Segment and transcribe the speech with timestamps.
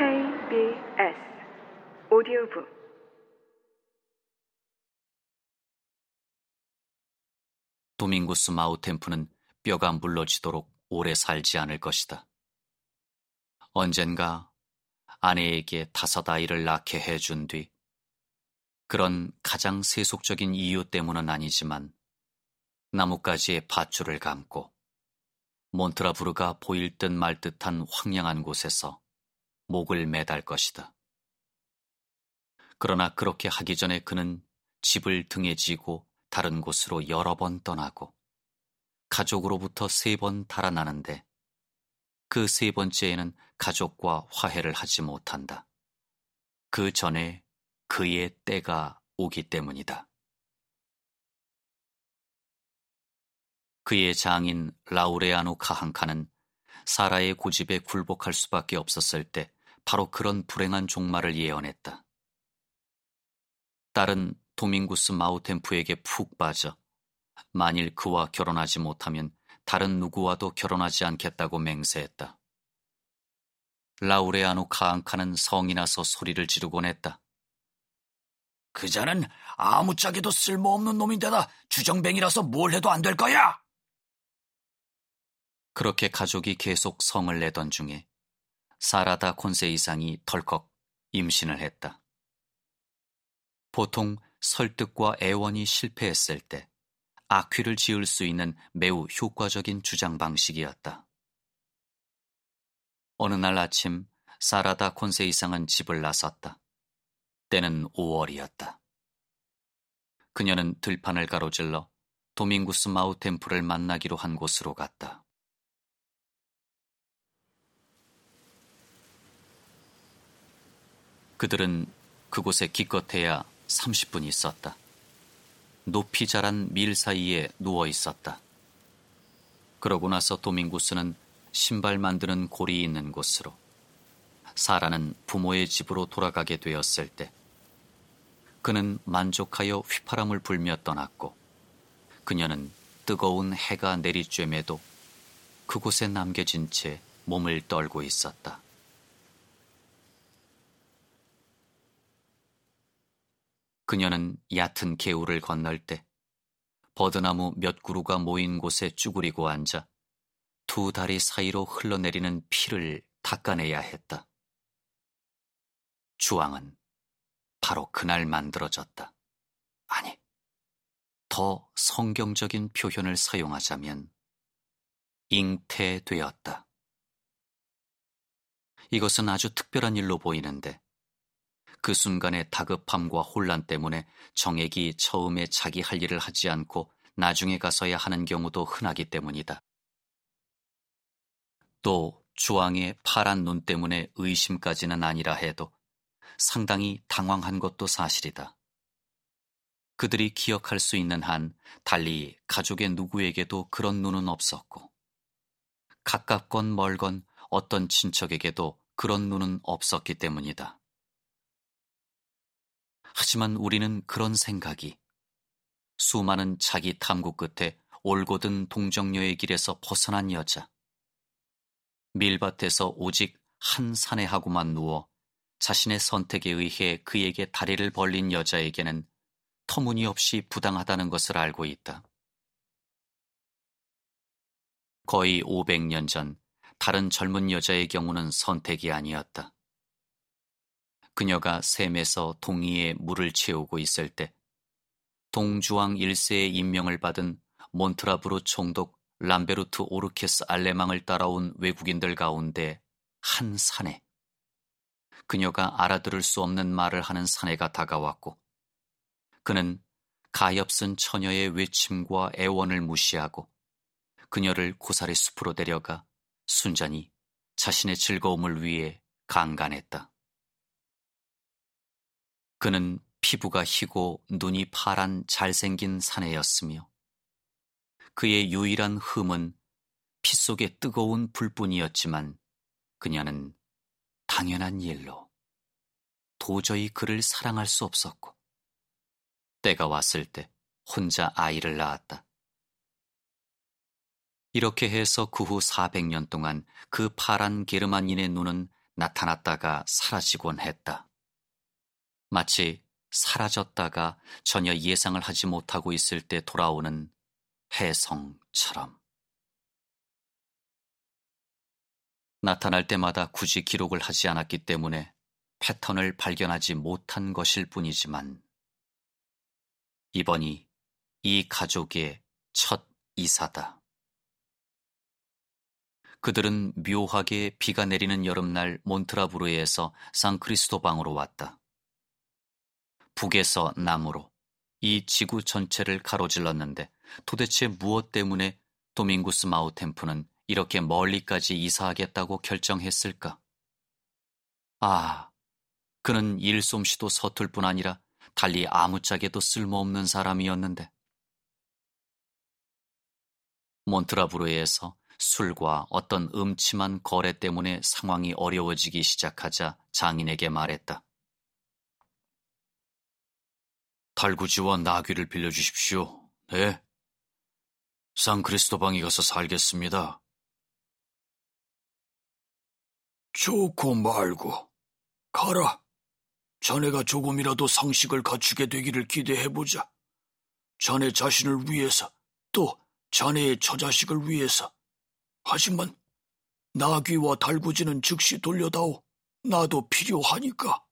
[0.00, 1.18] KBS
[2.10, 2.66] 오디오북
[7.98, 9.28] 도밍구스 마우템프는
[9.62, 12.26] 뼈가 물러지도록 오래 살지 않을 것이다.
[13.74, 14.50] 언젠가
[15.20, 17.70] 아내에게 다섯 아이를 낳게 해준 뒤
[18.86, 21.92] 그런 가장 세속적인 이유 때문은 아니지만
[22.92, 24.72] 나뭇가지에 밧줄을 감고
[25.72, 28.99] 몬트라부르가 보일 듯 말 듯한 황량한 곳에서
[29.70, 30.92] 목을 매달 것이다.
[32.78, 34.44] 그러나 그렇게 하기 전에 그는
[34.82, 38.12] 집을 등에 지고 다른 곳으로 여러 번 떠나고
[39.08, 41.24] 가족으로부터 세 번 달아나는데
[42.28, 45.66] 그 세 번째에는 가족과 화해를 하지 못한다.
[46.70, 47.44] 그 전에
[47.88, 50.08] 그의 때가 오기 때문이다.
[53.84, 56.30] 그의 장인 라우레아노 카한카는
[56.86, 59.52] 사라의 고집에 굴복할 수밖에 없었을 때
[59.84, 62.04] 바로 그런 불행한 종말을 예언했다.
[63.92, 66.76] 딸은 도밍구스 마우템프에게 푹 빠져
[67.52, 72.38] 만일 그와 결혼하지 못하면 다른 누구와도 결혼하지 않겠다고 맹세했다.
[74.02, 77.20] 라우레아노 카앙카는 성이 나서 소리를 지르곤 했다.
[78.72, 79.24] 그 자는
[79.56, 83.60] 아무짝에도 쓸모없는 놈인데다 주정뱅이라서 뭘 해도 안 될 거야!
[85.72, 88.06] 그렇게 가족이 계속 성을 내던 중에
[88.80, 90.68] 사라다 콘세 이상이 덜컥
[91.12, 92.00] 임신을 했다.
[93.72, 96.68] 보통 설득과 애원이 실패했을 때
[97.28, 101.06] 악귀를 지을 수 있는 매우 효과적인 주장 방식이었다.
[103.18, 104.08] 어느 날 아침
[104.40, 106.58] 사라다 콘세 이상은 집을 나섰다.
[107.50, 108.78] 때는 5월이었다.
[110.32, 111.90] 그녀는 들판을 가로질러
[112.34, 115.24] 도밍구스 마우템프를 만나기로 한 곳으로 갔다.
[121.40, 121.86] 그들은
[122.28, 124.76] 그곳에 기껏해야 30분 있었다.
[125.84, 128.38] 높이 자란 밀 사이에 누워 있었다.
[129.78, 131.14] 그러고 나서 도밍구스는
[131.52, 133.56] 신발 만드는 골이 있는 곳으로
[134.54, 137.32] 사라는 부모의 집으로 돌아가게 되었을 때
[138.60, 141.34] 그는 만족하여 휘파람을 불며 떠났고
[142.24, 142.70] 그녀는
[143.06, 144.78] 뜨거운 해가 내리쬐매도
[145.66, 148.60] 그곳에 남겨진 채 몸을 떨고 있었다.
[153.90, 156.06] 그녀는 얕은 개울을 건널 때
[156.94, 159.88] 버드나무 몇 그루가 모인 곳에 쭈그리고 앉아
[160.68, 164.28] 두 다리 사이로 흘러내리는 피를 닦아내야 했다.
[166.18, 166.78] 주왕은
[167.60, 169.12] 바로 그날 만들어졌다.
[169.88, 170.16] 아니,
[171.28, 174.08] 더 성경적인 표현을 사용하자면
[175.30, 176.64] 잉태되었다.
[178.92, 180.80] 이것은 아주 특별한 일로 보이는데
[181.82, 188.24] 그 순간의 다급함과 혼란 때문에 정액이 처음에 자기 할 일을 하지 않고 나중에 가서야 하는
[188.24, 189.62] 경우도 흔하기 때문이다.
[191.82, 195.72] 또 주왕의 파란 눈 때문에 의심까지는 아니라 해도
[196.38, 198.56] 상당히 당황한 것도 사실이다.
[199.96, 201.54] 그들이 기억할 수 있는 한
[201.84, 204.90] 달리 가족의 누구에게도 그런 눈은 없었고
[206.04, 210.79] 가깝건 멀건 어떤 친척에게도 그런 눈은 없었기 때문이다.
[213.14, 214.96] 하지만 우리는 그런 생각이
[215.98, 220.68] 수많은 자기 탐구 끝에 올곧은 동정녀의 길에서 벗어난 여자,
[222.14, 225.08] 밀밭에서 오직 한 사내하고만 누워
[225.58, 229.06] 자신의 선택에 의해 그에게 다리를 벌린 여자에게는
[229.66, 232.02] 터무니없이 부당하다는 것을 알고 있다.
[235.06, 236.38] 거의 500년 전
[236.78, 239.52] 다른 젊은 여자의 경우는 선택이 아니었다.
[241.14, 244.32] 그녀가 샘에서 동이에 물을 채우고 있을 때
[245.32, 247.40] 동주왕 1세의 임명을 받은
[247.72, 252.80] 몬트라브루 총독 람베르트 오르케스 알레망을 따라온 외국인들 가운데
[253.20, 254.00] 한 사내
[255.26, 258.38] 그녀가 알아들을 수 없는 말을 하는 사내가 다가왔고
[259.42, 259.82] 그는
[260.32, 263.48] 가엾은 처녀의 외침과 애원을 무시하고
[264.30, 266.04] 그녀를 고사리 숲으로 데려가
[266.46, 267.10] 순전히
[267.56, 270.09] 자신의 즐거움을 위해 강간했다.
[272.60, 276.88] 그는 피부가 희고 눈이 파란 잘생긴 사내였으며
[278.14, 279.54] 그의 유일한 흠은
[280.22, 282.38] 피 속의 뜨거운 불뿐이었지만
[282.98, 283.54] 그녀는
[284.26, 285.30] 당연한 일로
[286.38, 288.36] 도저히 그를 사랑할 수 없었고
[289.62, 290.50] 때가 왔을 때
[290.86, 292.26] 혼자 아이를 낳았다.
[294.52, 301.09] 이렇게 해서 그 후 400년 동안 그 파란 게르만인의 눈은 나타났다가 사라지곤 했다.
[302.30, 307.12] 마치 사라졌다가 전혀 예상을 하지 못하고 있을 때 돌아오는
[307.74, 308.98] 해성처럼.
[312.42, 315.12] 나타날 때마다 굳이 기록을 하지 않았기 때문에
[315.58, 318.42] 패턴을 발견하지 못한 것일 뿐이지만
[320.12, 320.66] 이번이
[321.22, 322.22] 이 가족의
[322.52, 322.86] 첫
[323.16, 323.82] 이사다.
[326.20, 331.59] 그들은 묘하게 비가 내리는 여름날 몬트라브르에서 상크리스토방으로 왔다.
[333.20, 334.30] 북에서 남으로
[334.80, 336.90] 이 지구 전체를 가로질렀는데
[337.26, 338.58] 도대체 무엇 때문에
[338.94, 343.38] 도밍구스 마우템프는 이렇게 멀리까지 이사하겠다고 결정했을까?
[344.80, 345.28] 아,
[346.00, 348.00] 그는 일솜씨도 서툴 뿐 아니라
[348.34, 350.90] 달리 아무짝에도 쓸모없는 사람이었는데.
[353.84, 361.04] 몬트라브르에서 술과 어떤 음침한 거래 때문에 상황이 어려워지기 시작하자 장인에게 말했다.
[364.20, 366.28] 달구지와 나귀를 빌려주십시오.
[366.52, 366.78] 네.
[368.16, 370.20] 상크리스토방에 가서 살겠습니다.
[373.32, 374.70] 좋고 말고
[375.32, 375.80] 가라.
[376.60, 379.90] 자네가 조금이라도 상식을 갖추게 되기를 기대해보자.
[380.78, 382.12] 자네 자신을 위해서
[382.52, 382.78] 또
[383.12, 384.70] 자네의 처자식을 위해서.
[385.44, 385.98] 하지만
[386.74, 389.02] 나귀와 달구지는 즉시 돌려다오.
[389.44, 390.84] 나도 필요하니까.